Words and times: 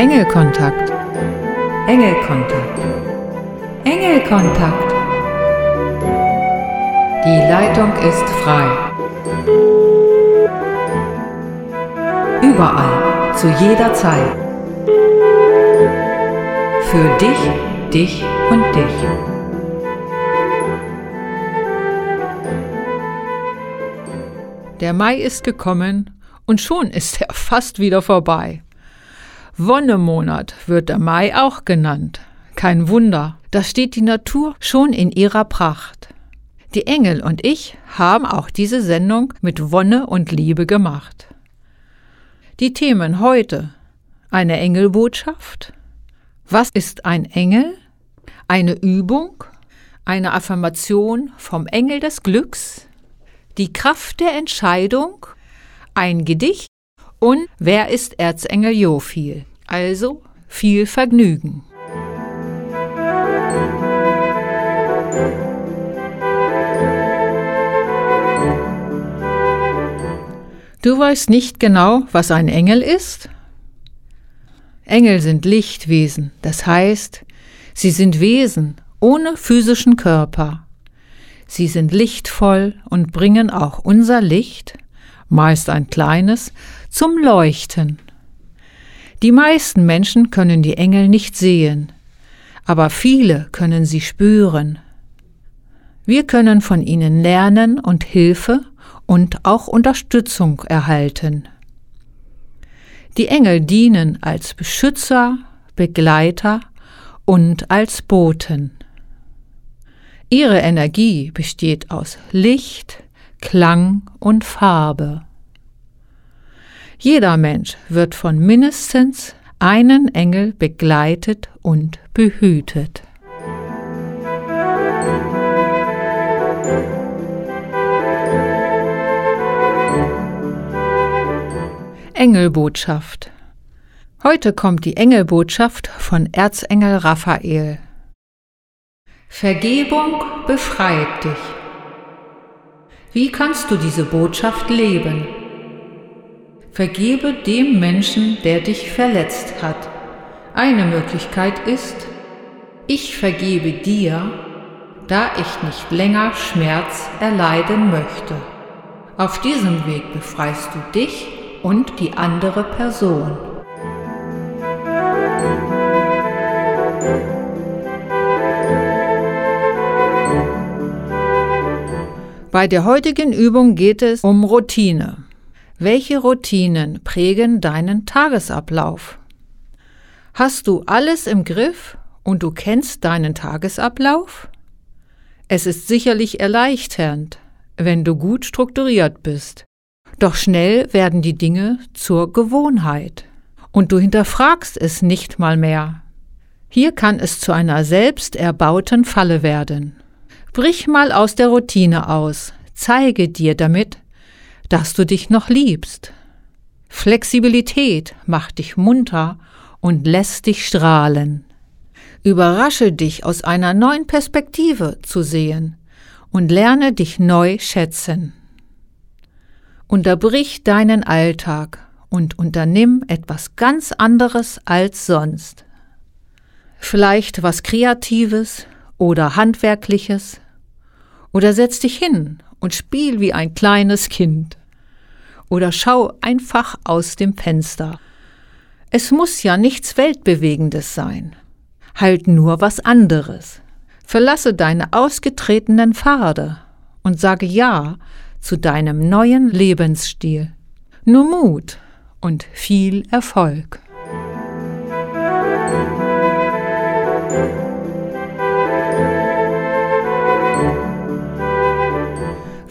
Engelkontakt. 0.00 0.90
Engelkontakt. 1.86 2.78
Engelkontakt. 3.84 4.94
Die 7.26 7.40
Leitung 7.50 7.92
ist 8.08 8.26
frei. 8.42 8.66
Überall, 12.40 13.34
zu 13.34 13.48
jeder 13.62 13.92
Zeit. 13.92 14.32
Für 16.90 17.18
dich, 17.18 17.92
dich 17.92 18.24
und 18.50 18.64
dich. 18.74 18.96
Der 24.80 24.94
Mai 24.94 25.16
ist 25.16 25.44
gekommen 25.44 26.18
und 26.46 26.62
schon 26.62 26.86
ist 26.86 27.20
er 27.20 27.34
fast 27.34 27.78
wieder 27.78 28.00
vorbei. 28.00 28.62
Wonnemonat 29.56 30.54
wird 30.66 30.88
der 30.88 30.98
Mai 30.98 31.36
auch 31.36 31.64
genannt. 31.64 32.20
Kein 32.56 32.88
Wunder, 32.88 33.38
da 33.50 33.62
steht 33.62 33.96
die 33.96 34.02
Natur 34.02 34.54
schon 34.60 34.92
in 34.92 35.10
ihrer 35.10 35.44
Pracht. 35.44 36.08
Die 36.74 36.86
Engel 36.86 37.22
und 37.22 37.44
ich 37.44 37.76
haben 37.88 38.24
auch 38.26 38.48
diese 38.48 38.80
Sendung 38.80 39.34
mit 39.40 39.72
Wonne 39.72 40.06
und 40.06 40.30
Liebe 40.30 40.66
gemacht. 40.66 41.26
Die 42.60 42.72
Themen 42.72 43.20
heute 43.20 43.74
eine 44.30 44.58
Engelbotschaft. 44.58 45.72
Was 46.48 46.70
ist 46.70 47.04
ein 47.04 47.24
Engel? 47.24 47.76
Eine 48.46 48.72
Übung, 48.74 49.44
eine 50.04 50.32
Affirmation 50.32 51.32
vom 51.36 51.66
Engel 51.66 52.00
des 52.00 52.22
Glücks, 52.22 52.86
die 53.58 53.72
Kraft 53.72 54.20
der 54.20 54.36
Entscheidung, 54.36 55.26
ein 55.94 56.24
Gedicht 56.24 56.69
und 57.20 57.48
wer 57.58 57.90
ist 57.90 58.18
Erzengel 58.18 58.72
Jofiel? 58.72 59.44
Also 59.66 60.22
viel 60.48 60.86
Vergnügen. 60.86 61.62
Du 70.82 70.98
weißt 70.98 71.28
nicht 71.28 71.60
genau, 71.60 72.04
was 72.10 72.30
ein 72.30 72.48
Engel 72.48 72.80
ist? 72.80 73.28
Engel 74.86 75.20
sind 75.20 75.44
Lichtwesen, 75.44 76.32
das 76.40 76.66
heißt, 76.66 77.24
sie 77.74 77.90
sind 77.90 78.18
Wesen 78.18 78.76
ohne 78.98 79.36
physischen 79.36 79.96
Körper. 79.96 80.66
Sie 81.46 81.68
sind 81.68 81.92
lichtvoll 81.92 82.76
und 82.88 83.12
bringen 83.12 83.50
auch 83.50 83.78
unser 83.78 84.22
Licht, 84.22 84.78
meist 85.30 85.70
ein 85.70 85.88
kleines, 85.88 86.52
zum 86.90 87.16
Leuchten. 87.16 87.98
Die 89.22 89.32
meisten 89.32 89.86
Menschen 89.86 90.30
können 90.30 90.62
die 90.62 90.76
Engel 90.76 91.08
nicht 91.08 91.36
sehen, 91.36 91.92
aber 92.66 92.90
viele 92.90 93.48
können 93.52 93.86
sie 93.86 94.00
spüren. 94.00 94.78
Wir 96.04 96.26
können 96.26 96.60
von 96.60 96.82
ihnen 96.82 97.22
lernen 97.22 97.78
und 97.78 98.04
Hilfe 98.04 98.60
und 99.06 99.44
auch 99.44 99.68
Unterstützung 99.68 100.62
erhalten. 100.66 101.48
Die 103.16 103.28
Engel 103.28 103.60
dienen 103.60 104.18
als 104.22 104.54
Beschützer, 104.54 105.38
Begleiter 105.76 106.60
und 107.24 107.70
als 107.70 108.02
Boten. 108.02 108.70
Ihre 110.30 110.58
Energie 110.58 111.32
besteht 111.32 111.90
aus 111.90 112.18
Licht, 112.30 113.02
Klang 113.40 114.02
und 114.18 114.44
Farbe. 114.44 115.22
Jeder 116.98 117.36
Mensch 117.36 117.76
wird 117.88 118.14
von 118.14 118.38
mindestens 118.38 119.34
einen 119.58 120.14
Engel 120.14 120.52
begleitet 120.52 121.48
und 121.62 121.98
behütet. 122.14 123.02
Engelbotschaft 132.14 133.30
Heute 134.22 134.52
kommt 134.52 134.84
die 134.84 134.98
Engelbotschaft 134.98 135.86
von 135.86 136.28
Erzengel 136.32 136.96
Raphael. 136.96 137.78
Vergebung 139.30 140.22
befreit 140.46 141.24
dich. 141.24 141.59
Wie 143.12 143.32
kannst 143.32 143.68
du 143.72 143.76
diese 143.76 144.04
Botschaft 144.04 144.70
leben? 144.70 145.26
Vergebe 146.70 147.32
dem 147.32 147.80
Menschen, 147.80 148.38
der 148.44 148.60
dich 148.60 148.92
verletzt 148.92 149.60
hat. 149.60 149.88
Eine 150.54 150.84
Möglichkeit 150.84 151.66
ist, 151.66 152.06
ich 152.86 153.16
vergebe 153.16 153.72
dir, 153.72 154.30
da 155.08 155.32
ich 155.40 155.62
nicht 155.66 155.90
länger 155.90 156.34
Schmerz 156.34 157.10
erleiden 157.18 157.90
möchte. 157.90 158.36
Auf 159.16 159.40
diesem 159.40 159.84
Weg 159.88 160.12
befreist 160.12 160.70
du 160.72 160.78
dich 160.96 161.26
und 161.64 161.98
die 161.98 162.12
andere 162.16 162.62
Person. 162.62 163.36
Bei 172.50 172.66
der 172.66 172.84
heutigen 172.84 173.32
Übung 173.32 173.76
geht 173.76 174.02
es 174.02 174.22
um 174.24 174.42
Routine. 174.42 175.18
Welche 175.78 176.18
Routinen 176.18 177.00
prägen 177.04 177.60
deinen 177.60 178.06
Tagesablauf? 178.06 179.20
Hast 180.34 180.66
du 180.66 180.82
alles 180.86 181.28
im 181.28 181.44
Griff 181.44 181.96
und 182.24 182.42
du 182.42 182.50
kennst 182.50 183.04
deinen 183.04 183.36
Tagesablauf? 183.36 184.48
Es 185.46 185.64
ist 185.64 185.86
sicherlich 185.86 186.40
erleichternd, 186.40 187.38
wenn 187.76 188.02
du 188.02 188.16
gut 188.16 188.44
strukturiert 188.44 189.22
bist. 189.22 189.64
Doch 190.18 190.34
schnell 190.34 190.92
werden 190.92 191.22
die 191.22 191.38
Dinge 191.38 191.78
zur 191.94 192.32
Gewohnheit 192.32 193.26
und 193.70 193.92
du 193.92 194.00
hinterfragst 194.00 194.76
es 194.76 195.02
nicht 195.02 195.38
mal 195.38 195.56
mehr. 195.56 196.02
Hier 196.68 196.90
kann 196.90 197.20
es 197.20 197.38
zu 197.38 197.52
einer 197.52 197.84
selbst 197.84 198.34
erbauten 198.34 199.04
Falle 199.04 199.44
werden. 199.44 199.99
Brich 200.52 200.86
mal 200.88 201.12
aus 201.12 201.36
der 201.36 201.48
Routine 201.48 202.08
aus, 202.08 202.52
zeige 202.74 203.28
dir 203.28 203.54
damit, 203.54 203.98
dass 204.68 204.94
du 204.94 205.06
dich 205.06 205.30
noch 205.30 205.48
liebst. 205.48 206.12
Flexibilität 206.88 208.14
macht 208.26 208.58
dich 208.58 208.76
munter 208.76 209.38
und 209.80 210.06
lässt 210.06 210.46
dich 210.46 210.66
strahlen. 210.66 211.44
Überrasche 212.24 212.92
dich 212.92 213.24
aus 213.24 213.44
einer 213.44 213.74
neuen 213.74 214.06
Perspektive 214.06 214.98
zu 215.02 215.22
sehen 215.22 215.76
und 216.30 216.50
lerne 216.50 216.92
dich 216.92 217.18
neu 217.18 217.58
schätzen. 217.58 218.32
Unterbrich 219.86 220.64
deinen 220.64 221.02
Alltag 221.04 221.78
und 222.08 222.38
unternimm 222.38 223.04
etwas 223.08 223.56
ganz 223.56 223.92
anderes 223.92 224.60
als 224.64 225.06
sonst. 225.06 225.64
Vielleicht 226.78 227.42
was 227.42 227.62
Kreatives 227.62 228.66
oder 229.00 229.34
Handwerkliches 229.34 230.40
oder 231.32 231.54
setz 231.54 231.80
dich 231.80 231.96
hin 231.96 232.42
und 232.60 232.74
spiel 232.74 233.18
wie 233.18 233.32
ein 233.32 233.54
kleines 233.54 234.10
Kind 234.10 234.58
oder 235.48 235.72
schau 235.72 236.12
einfach 236.20 236.76
aus 236.84 237.16
dem 237.16 237.34
Fenster. 237.34 237.98
Es 238.90 239.10
muss 239.10 239.42
ja 239.42 239.56
nichts 239.56 239.96
Weltbewegendes 239.96 240.94
sein. 240.94 241.34
Halt 241.94 242.28
nur 242.28 242.60
was 242.60 242.78
anderes. 242.80 243.62
Verlasse 244.06 244.52
deine 244.52 244.92
ausgetretenen 244.92 245.94
Pfade 245.94 246.58
und 247.02 247.18
sage 247.18 247.46
Ja 247.46 247.96
zu 248.38 248.58
deinem 248.58 249.08
neuen 249.08 249.48
Lebensstil. 249.48 250.52
Nur 251.06 251.24
Mut 251.24 251.78
und 252.20 252.44
viel 252.52 253.06
Erfolg. 253.10 253.80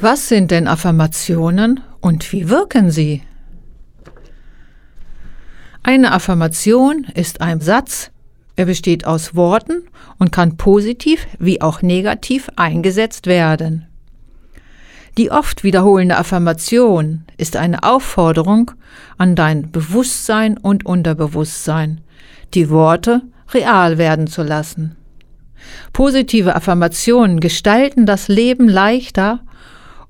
Was 0.02 0.30
sind 0.30 0.52
denn 0.52 0.70
Affirmationen 0.70 1.82
und 2.00 2.32
wie 2.32 2.50
wirken 2.50 2.90
sie? 2.90 3.22
Eine 5.84 6.14
Affirmation 6.14 7.06
ist 7.16 7.42
ein 7.42 7.60
Satz, 7.60 8.10
er 8.56 8.66
besteht 8.66 9.06
aus 9.06 9.36
Worten 9.36 9.84
und 10.18 10.32
kann 10.32 10.56
positiv 10.56 11.28
wie 11.38 11.62
auch 11.62 11.82
negativ 11.82 12.50
eingesetzt 12.56 13.28
werden. 13.28 13.88
Die 15.18 15.32
oft 15.32 15.66
wiederholende 15.66 16.16
Affirmation 16.16 17.26
ist 17.36 17.58
eine 17.58 17.84
Aufforderung 17.84 18.72
an 19.18 19.36
dein 19.36 19.70
Bewusstsein 19.70 20.58
und 20.58 20.86
Unterbewusstsein, 20.86 22.00
die 22.54 22.70
Worte 22.70 23.22
real 23.54 23.98
werden 23.98 24.28
zu 24.28 24.44
lassen. 24.44 24.96
Positive 25.92 26.56
Affirmationen 26.56 27.42
gestalten 27.42 28.06
das 28.06 28.30
Leben 28.30 28.70
leichter 28.70 29.42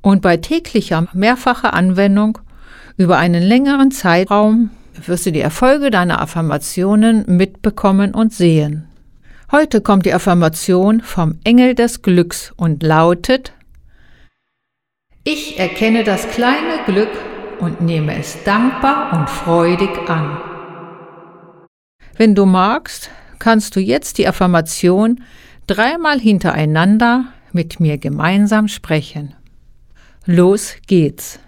und 0.01 0.21
bei 0.21 0.37
täglicher 0.37 1.07
mehrfacher 1.13 1.73
Anwendung 1.73 2.37
über 2.97 3.17
einen 3.17 3.43
längeren 3.43 3.91
Zeitraum 3.91 4.71
wirst 5.05 5.25
du 5.25 5.31
die 5.31 5.39
Erfolge 5.39 5.91
deiner 5.91 6.21
Affirmationen 6.21 7.23
mitbekommen 7.27 8.13
und 8.13 8.33
sehen. 8.33 8.87
Heute 9.51 9.81
kommt 9.81 10.05
die 10.05 10.13
Affirmation 10.13 11.01
vom 11.01 11.39
Engel 11.43 11.73
des 11.73 12.01
Glücks 12.01 12.53
und 12.55 12.83
lautet 12.83 13.53
Ich 15.23 15.57
erkenne 15.57 16.03
das 16.03 16.27
kleine 16.29 16.83
Glück 16.85 17.09
und 17.59 17.81
nehme 17.81 18.17
es 18.17 18.43
dankbar 18.43 19.17
und 19.17 19.29
freudig 19.29 19.89
an. 20.07 20.37
Wenn 22.15 22.35
du 22.35 22.45
magst, 22.45 23.09
kannst 23.39 23.75
du 23.75 23.79
jetzt 23.79 24.17
die 24.17 24.27
Affirmation 24.27 25.23
dreimal 25.67 26.19
hintereinander 26.19 27.25
mit 27.53 27.79
mir 27.79 27.97
gemeinsam 27.97 28.67
sprechen. 28.67 29.35
Los 30.25 30.75
geht's. 30.85 31.39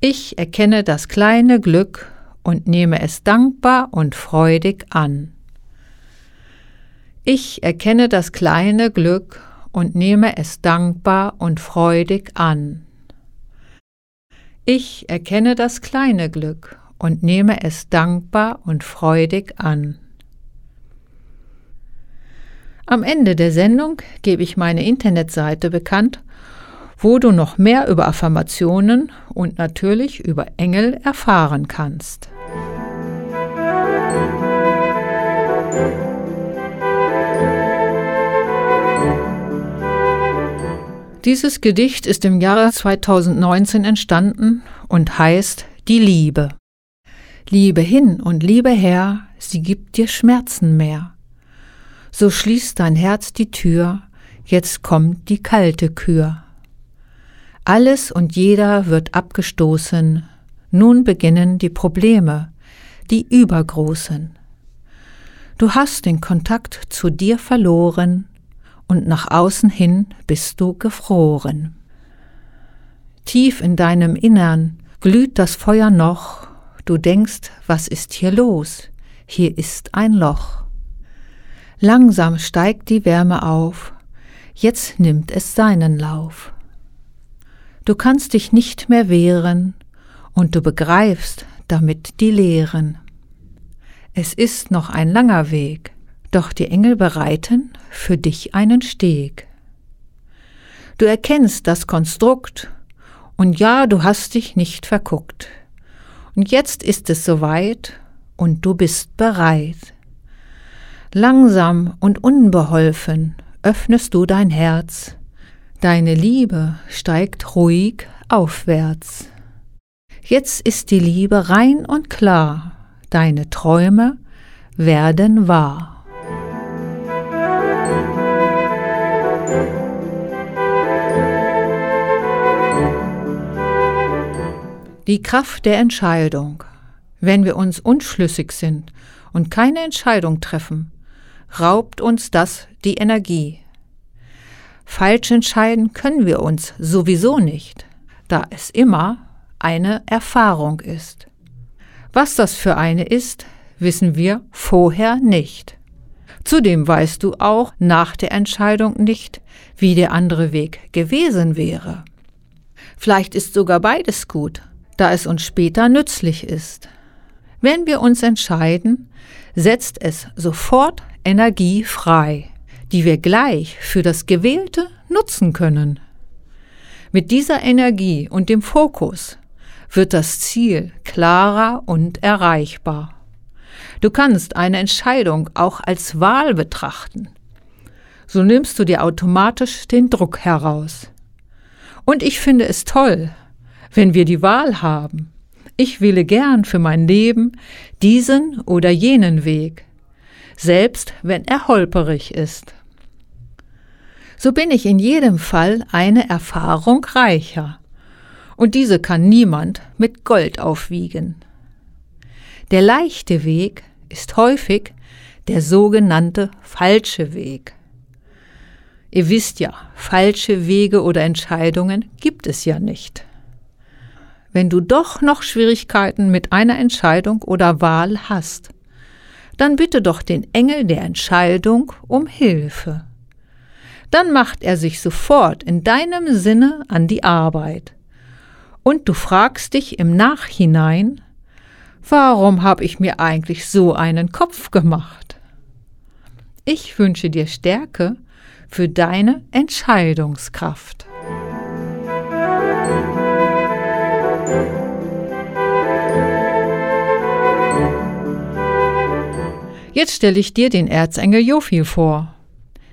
Ich 0.00 0.38
erkenne 0.38 0.84
das 0.84 1.08
kleine 1.08 1.60
Glück 1.60 2.10
und 2.42 2.66
nehme 2.66 3.02
es 3.02 3.22
dankbar 3.22 3.88
und 3.90 4.14
freudig 4.14 4.86
an. 4.90 5.32
Ich 7.24 7.62
erkenne 7.62 8.08
das 8.08 8.32
kleine 8.32 8.90
Glück 8.90 9.40
und 9.72 9.94
nehme 9.94 10.36
es 10.36 10.60
dankbar 10.60 11.34
und 11.38 11.60
freudig 11.60 12.30
an. 12.34 12.86
Ich 14.64 15.08
erkenne 15.08 15.54
das 15.54 15.80
kleine 15.80 16.30
Glück 16.30 16.78
und 16.98 17.22
nehme 17.22 17.62
es 17.62 17.88
dankbar 17.88 18.60
und 18.64 18.84
freudig 18.84 19.54
an. 19.58 19.98
Am 22.86 23.02
Ende 23.02 23.36
der 23.36 23.52
Sendung 23.52 24.00
gebe 24.22 24.42
ich 24.42 24.56
meine 24.56 24.84
Internetseite 24.84 25.70
bekannt, 25.70 26.22
wo 27.00 27.18
du 27.18 27.32
noch 27.32 27.56
mehr 27.56 27.88
über 27.88 28.06
Affirmationen 28.06 29.10
und 29.32 29.58
natürlich 29.58 30.20
über 30.20 30.46
Engel 30.58 31.00
erfahren 31.02 31.66
kannst. 31.66 32.28
Dieses 41.24 41.60
Gedicht 41.60 42.06
ist 42.06 42.24
im 42.24 42.40
Jahre 42.40 42.70
2019 42.70 43.84
entstanden 43.84 44.62
und 44.88 45.18
heißt 45.18 45.66
Die 45.88 45.98
Liebe. 45.98 46.50
Liebe 47.48 47.80
hin 47.80 48.20
und 48.20 48.42
Liebe 48.42 48.70
her, 48.70 49.20
sie 49.38 49.62
gibt 49.62 49.96
dir 49.96 50.08
Schmerzen 50.08 50.76
mehr. 50.76 51.14
So 52.10 52.30
schließt 52.30 52.78
dein 52.78 52.96
Herz 52.96 53.32
die 53.32 53.50
Tür, 53.50 54.02
jetzt 54.44 54.82
kommt 54.82 55.28
die 55.28 55.42
kalte 55.42 55.90
Kür. 55.90 56.42
Alles 57.72 58.10
und 58.10 58.34
jeder 58.34 58.86
wird 58.86 59.14
abgestoßen, 59.14 60.28
nun 60.72 61.04
beginnen 61.04 61.58
die 61.58 61.68
Probleme, 61.68 62.50
die 63.12 63.24
übergroßen. 63.28 64.32
Du 65.56 65.70
hast 65.70 66.04
den 66.04 66.20
Kontakt 66.20 66.80
zu 66.88 67.10
dir 67.10 67.38
verloren, 67.38 68.26
und 68.88 69.06
nach 69.06 69.30
außen 69.30 69.70
hin 69.70 70.06
bist 70.26 70.60
du 70.60 70.72
gefroren. 70.72 71.76
Tief 73.24 73.60
in 73.60 73.76
deinem 73.76 74.16
Innern 74.16 74.80
glüht 75.00 75.38
das 75.38 75.54
Feuer 75.54 75.90
noch, 75.90 76.48
du 76.86 76.98
denkst, 76.98 77.52
was 77.68 77.86
ist 77.86 78.12
hier 78.14 78.32
los? 78.32 78.88
Hier 79.26 79.56
ist 79.56 79.94
ein 79.94 80.14
Loch. 80.14 80.64
Langsam 81.78 82.36
steigt 82.40 82.88
die 82.88 83.04
Wärme 83.04 83.44
auf, 83.44 83.92
jetzt 84.56 84.98
nimmt 84.98 85.30
es 85.30 85.54
seinen 85.54 86.00
Lauf. 86.00 86.52
Du 87.84 87.94
kannst 87.94 88.34
dich 88.34 88.52
nicht 88.52 88.88
mehr 88.88 89.08
wehren, 89.08 89.74
und 90.32 90.54
du 90.54 90.62
begreifst 90.62 91.46
damit 91.68 92.20
die 92.20 92.30
Lehren. 92.30 92.98
Es 94.14 94.34
ist 94.34 94.70
noch 94.70 94.90
ein 94.90 95.08
langer 95.08 95.50
Weg, 95.50 95.92
doch 96.30 96.52
die 96.52 96.68
Engel 96.68 96.96
bereiten 96.96 97.72
für 97.90 98.18
dich 98.18 98.54
einen 98.54 98.82
Steg. 98.82 99.46
Du 100.98 101.06
erkennst 101.06 101.66
das 101.66 101.86
Konstrukt, 101.86 102.70
und 103.36 103.58
ja, 103.58 103.86
du 103.86 104.02
hast 104.02 104.34
dich 104.34 104.56
nicht 104.56 104.84
verguckt. 104.84 105.48
Und 106.34 106.50
jetzt 106.50 106.82
ist 106.82 107.08
es 107.08 107.24
soweit, 107.24 107.94
und 108.36 108.66
du 108.66 108.74
bist 108.74 109.16
bereit. 109.16 109.94
Langsam 111.14 111.94
und 112.00 112.22
unbeholfen 112.22 113.36
öffnest 113.62 114.14
du 114.14 114.26
dein 114.26 114.50
Herz, 114.50 115.16
deine 115.80 116.14
Liebe 116.14 116.74
steigt 116.88 117.56
ruhig 117.56 118.06
aufwärts. 118.28 119.28
Jetzt 120.22 120.60
ist 120.60 120.90
die 120.90 121.00
Liebe 121.00 121.48
rein 121.48 121.86
und 121.86 122.10
klar, 122.10 122.72
deine 123.08 123.50
Träume 123.50 124.18
werden 124.76 125.48
wahr. 125.48 126.04
Die 135.06 135.22
Kraft 135.22 135.64
der 135.64 135.78
Entscheidung. 135.78 136.62
Wenn 137.22 137.44
wir 137.44 137.56
uns 137.56 137.80
unschlüssig 137.80 138.52
sind 138.52 138.92
und 139.32 139.50
keine 139.50 139.80
Entscheidung 139.80 140.40
treffen, 140.40 140.92
raubt 141.58 142.00
uns 142.00 142.30
das 142.30 142.68
die 142.84 142.94
Energie. 142.94 143.59
Falsch 144.90 145.30
entscheiden 145.30 145.92
können 145.92 146.26
wir 146.26 146.40
uns 146.40 146.74
sowieso 146.80 147.38
nicht, 147.38 147.86
da 148.26 148.42
es 148.50 148.70
immer 148.70 149.18
eine 149.60 150.02
Erfahrung 150.06 150.80
ist. 150.80 151.28
Was 152.12 152.34
das 152.34 152.56
für 152.56 152.76
eine 152.76 153.04
ist, 153.04 153.46
wissen 153.78 154.16
wir 154.16 154.42
vorher 154.50 155.14
nicht. 155.16 155.78
Zudem 156.42 156.88
weißt 156.88 157.22
du 157.22 157.34
auch 157.38 157.72
nach 157.78 158.16
der 158.16 158.32
Entscheidung 158.32 158.94
nicht, 159.00 159.40
wie 159.76 159.94
der 159.94 160.10
andere 160.10 160.50
Weg 160.50 160.92
gewesen 160.92 161.56
wäre. 161.56 162.04
Vielleicht 162.98 163.36
ist 163.36 163.54
sogar 163.54 163.78
beides 163.78 164.26
gut, 164.26 164.60
da 164.96 165.12
es 165.12 165.24
uns 165.24 165.42
später 165.42 165.88
nützlich 165.88 166.42
ist. 166.42 166.88
Wenn 167.60 167.86
wir 167.86 168.00
uns 168.00 168.24
entscheiden, 168.24 169.08
setzt 169.54 170.02
es 170.02 170.26
sofort 170.34 171.04
Energie 171.24 171.84
frei, 171.84 172.49
die 172.92 173.04
wir 173.04 173.18
gleich 173.18 173.76
für 173.80 174.02
das 174.02 174.26
Gewählte 174.26 174.88
nutzen 175.08 175.52
können. 175.52 176.00
Mit 177.12 177.30
dieser 177.30 177.62
Energie 177.62 178.28
und 178.28 178.48
dem 178.48 178.62
Fokus 178.62 179.38
wird 179.90 180.12
das 180.12 180.40
Ziel 180.40 180.92
klarer 181.04 181.82
und 181.86 182.22
erreichbar. 182.22 183.14
Du 184.00 184.10
kannst 184.10 184.56
eine 184.56 184.78
Entscheidung 184.78 185.50
auch 185.54 185.80
als 185.80 186.20
Wahl 186.20 186.54
betrachten. 186.54 187.28
So 188.26 188.42
nimmst 188.42 188.78
du 188.78 188.84
dir 188.84 189.02
automatisch 189.02 189.88
den 189.88 190.08
Druck 190.08 190.38
heraus. 190.38 191.10
Und 192.04 192.22
ich 192.22 192.40
finde 192.40 192.66
es 192.66 192.84
toll, 192.84 193.30
wenn 193.92 194.14
wir 194.14 194.24
die 194.24 194.42
Wahl 194.42 194.82
haben. 194.82 195.32
Ich 195.76 196.00
wähle 196.00 196.24
gern 196.24 196.64
für 196.64 196.78
mein 196.78 197.08
Leben 197.08 197.52
diesen 198.02 198.60
oder 198.60 198.90
jenen 198.90 199.44
Weg, 199.44 199.84
selbst 200.56 201.12
wenn 201.22 201.44
er 201.46 201.68
holperig 201.68 202.34
ist. 202.34 202.74
So 204.42 204.52
bin 204.52 204.70
ich 204.70 204.86
in 204.86 204.98
jedem 204.98 205.38
Fall 205.38 205.84
eine 205.92 206.30
Erfahrung 206.30 207.04
reicher, 207.04 207.78
und 208.56 208.74
diese 208.74 208.98
kann 208.98 209.28
niemand 209.28 209.82
mit 209.98 210.24
Gold 210.24 210.60
aufwiegen. 210.60 211.34
Der 212.70 212.80
leichte 212.80 213.44
Weg 213.44 213.82
ist 214.08 214.38
häufig 214.38 214.94
der 215.46 215.60
sogenannte 215.60 216.50
falsche 216.62 217.34
Weg. 217.34 217.74
Ihr 219.10 219.28
wisst 219.28 219.60
ja, 219.60 219.74
falsche 219.94 220.66
Wege 220.66 221.02
oder 221.02 221.20
Entscheidungen 221.20 222.08
gibt 222.18 222.46
es 222.46 222.64
ja 222.64 222.80
nicht. 222.80 223.26
Wenn 224.52 224.70
du 224.70 224.80
doch 224.80 225.20
noch 225.20 225.42
Schwierigkeiten 225.42 226.30
mit 226.30 226.50
einer 226.50 226.78
Entscheidung 226.78 227.42
oder 227.42 227.82
Wahl 227.82 228.30
hast, 228.30 228.70
dann 229.58 229.76
bitte 229.76 230.00
doch 230.00 230.22
den 230.22 230.46
Engel 230.54 230.86
der 230.86 231.02
Entscheidung 231.02 231.92
um 232.08 232.26
Hilfe. 232.26 233.04
Dann 234.10 234.32
macht 234.32 234.64
er 234.64 234.76
sich 234.76 235.00
sofort 235.00 235.62
in 235.62 235.84
deinem 235.84 236.34
Sinne 236.34 236.82
an 236.88 237.06
die 237.06 237.22
Arbeit. 237.22 237.94
Und 238.82 239.08
du 239.08 239.14
fragst 239.14 239.74
dich 239.74 239.98
im 239.98 240.16
Nachhinein, 240.16 241.20
warum 242.08 242.62
habe 242.62 242.82
ich 242.82 242.98
mir 242.98 243.20
eigentlich 243.20 243.68
so 243.68 243.94
einen 243.94 244.32
Kopf 244.32 244.70
gemacht? 244.70 245.36
Ich 246.64 246.98
wünsche 246.98 247.30
dir 247.30 247.46
Stärke 247.46 248.16
für 248.68 248.88
deine 248.88 249.42
Entscheidungskraft. 249.50 251.06
Jetzt 259.92 260.14
stelle 260.14 260.38
ich 260.38 260.54
dir 260.54 260.70
den 260.70 260.86
Erzengel 260.86 261.40
Jophil 261.40 261.84
vor. 261.84 262.34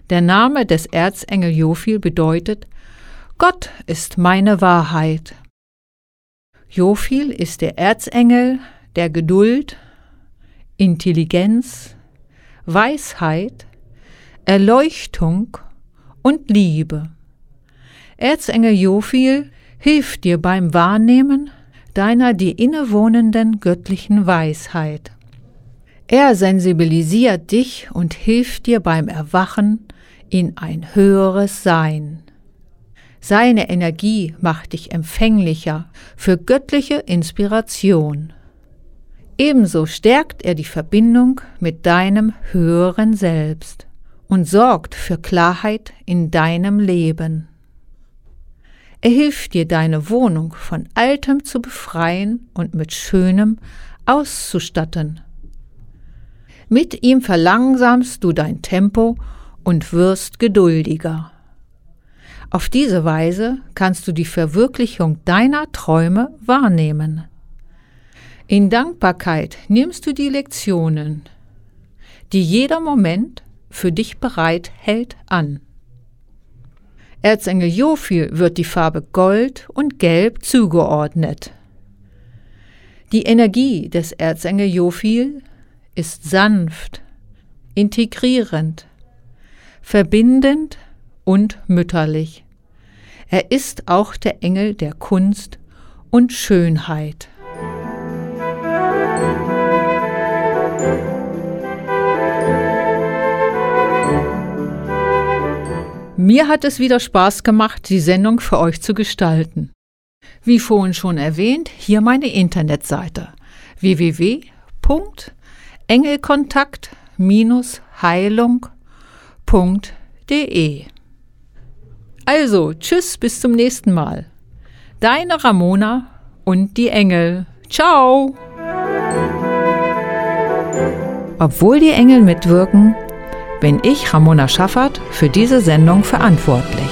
Der 0.10 0.22
Name 0.22 0.66
des 0.66 0.86
Erzengel 0.86 1.52
Jophil 1.52 2.00
bedeutet 2.00 2.66
Gott 3.38 3.70
ist 3.88 4.18
meine 4.18 4.62
Wahrheit. 4.62 5.36
Jophil 6.70 7.30
ist 7.30 7.60
der 7.60 7.78
Erzengel, 7.78 8.60
der 8.96 9.10
Geduld, 9.10 9.76
Intelligenz, 10.78 11.96
Weisheit, 12.66 13.68
Erleuchtung 14.46 15.58
und 16.22 16.50
Liebe. 16.50 17.10
Erzengel 18.16 18.74
Jophil 18.74 19.52
hilft 19.78 20.24
dir 20.24 20.42
beim 20.42 20.74
Wahrnehmen 20.74 21.50
deiner 21.94 22.34
dir 22.34 22.58
innewohnenden 22.58 23.60
göttlichen 23.60 24.26
Weisheit. 24.26 25.12
Er 26.08 26.36
sensibilisiert 26.36 27.52
dich 27.52 27.90
und 27.92 28.14
hilft 28.14 28.68
dir 28.68 28.80
beim 28.80 29.10
Erwachen 29.10 29.87
in 30.30 30.58
ein 30.58 30.96
höheres 30.96 31.64
Sein. 31.64 32.24
Seine 33.20 33.70
Energie 33.70 34.36
macht 34.40 34.74
dich 34.74 34.94
empfänglicher 34.94 35.90
für 36.16 36.38
göttliche 36.38 36.96
Inspiration. 36.96 38.34
Ebenso 39.38 39.86
stärkt 39.86 40.44
er 40.44 40.56
die 40.56 40.64
Verbindung 40.64 41.42
mit 41.60 41.86
deinem 41.86 42.34
höheren 42.52 43.14
Selbst 43.14 43.88
und 44.28 44.46
sorgt 44.46 44.96
für 44.96 45.18
Klarheit 45.18 45.94
in 46.06 46.32
deinem 46.32 46.80
Leben. 46.80 47.48
Er 49.02 49.12
hilft 49.12 49.54
dir, 49.54 49.68
deine 49.68 50.10
Wohnung 50.10 50.54
von 50.54 50.90
Altem 50.96 51.44
zu 51.44 51.62
befreien 51.62 52.50
und 52.54 52.74
mit 52.74 52.94
Schönem 52.94 53.58
auszustatten. 54.06 55.22
Mit 56.70 57.04
ihm 57.04 57.22
verlangsamst 57.22 58.24
du 58.24 58.34
dein 58.34 58.62
Tempo 58.62 59.18
und 59.68 59.92
wirst 59.92 60.40
geduldiger. 60.40 61.30
Auf 62.50 62.70
diese 62.70 63.04
Weise 63.04 63.58
kannst 63.76 64.08
du 64.08 64.14
die 64.14 64.24
Verwirklichung 64.24 65.20
deiner 65.26 65.70
Träume 65.74 66.34
wahrnehmen. 66.40 67.26
In 68.48 68.70
Dankbarkeit 68.70 69.58
nimmst 69.68 70.06
du 70.06 70.14
die 70.14 70.30
Lektionen, 70.30 71.24
die 72.32 72.42
jeder 72.42 72.80
Moment 72.80 73.44
für 73.70 73.92
dich 73.92 74.20
bereit 74.20 74.72
hält, 74.78 75.18
an. 75.26 75.60
Erzengel 77.22 77.68
Jophil 77.68 78.30
wird 78.32 78.58
die 78.58 78.64
Farbe 78.64 79.02
Gold 79.02 79.68
und 79.74 80.00
Gelb 80.00 80.46
zugeordnet. 80.46 81.52
Die 83.12 83.24
Energie 83.24 83.90
des 83.90 84.14
Erzengel 84.14 84.68
Jophil 84.68 85.44
ist 85.94 86.24
sanft, 86.24 87.02
integrierend, 87.76 88.88
verbindend 89.88 90.77
und 91.24 91.60
mütterlich. 91.67 92.44
Er 93.29 93.51
ist 93.51 93.88
auch 93.88 94.17
der 94.17 94.44
Engel 94.44 94.74
der 94.74 94.91
Kunst 94.91 95.60
und 96.10 96.34
Schönheit. 96.34 97.29
Mir 106.17 106.50
hat 106.50 106.65
es 106.65 106.79
wieder 106.79 107.00
Spaß 107.00 107.44
gemacht, 107.44 107.88
die 107.88 108.01
Sendung 108.01 108.41
für 108.41 108.60
euch 108.60 108.82
zu 108.82 108.94
gestalten. 108.94 109.72
Wie 110.44 110.60
vorhin 110.60 110.94
schon 110.94 111.17
erwähnt, 111.17 111.70
hier 111.70 112.01
meine 112.01 112.27
Internetseite 112.27 113.29
www.engelkontakt-heilung.de 119.48 120.86
Also, 122.25 122.74
tschüss, 122.74 123.18
bis 123.18 123.39
zum 123.39 123.54
nächsten 123.54 123.94
Mal. 123.94 124.25
Deine 125.00 125.44
Ramona 125.44 126.08
und 126.44 126.77
die 126.77 126.89
Engel. 126.89 127.46
Ciao! 127.70 128.36
Obwohl 131.39 131.80
die 131.80 131.92
Engel 131.92 132.22
mitwirken, 132.22 132.96
bin 133.62 133.80
ich, 133.84 134.13
Ramona 134.13 134.48
Schaffert, 134.48 135.00
für 135.12 135.30
diese 135.30 135.62
Sendung 135.62 136.04
verantwortlich. 136.04 136.87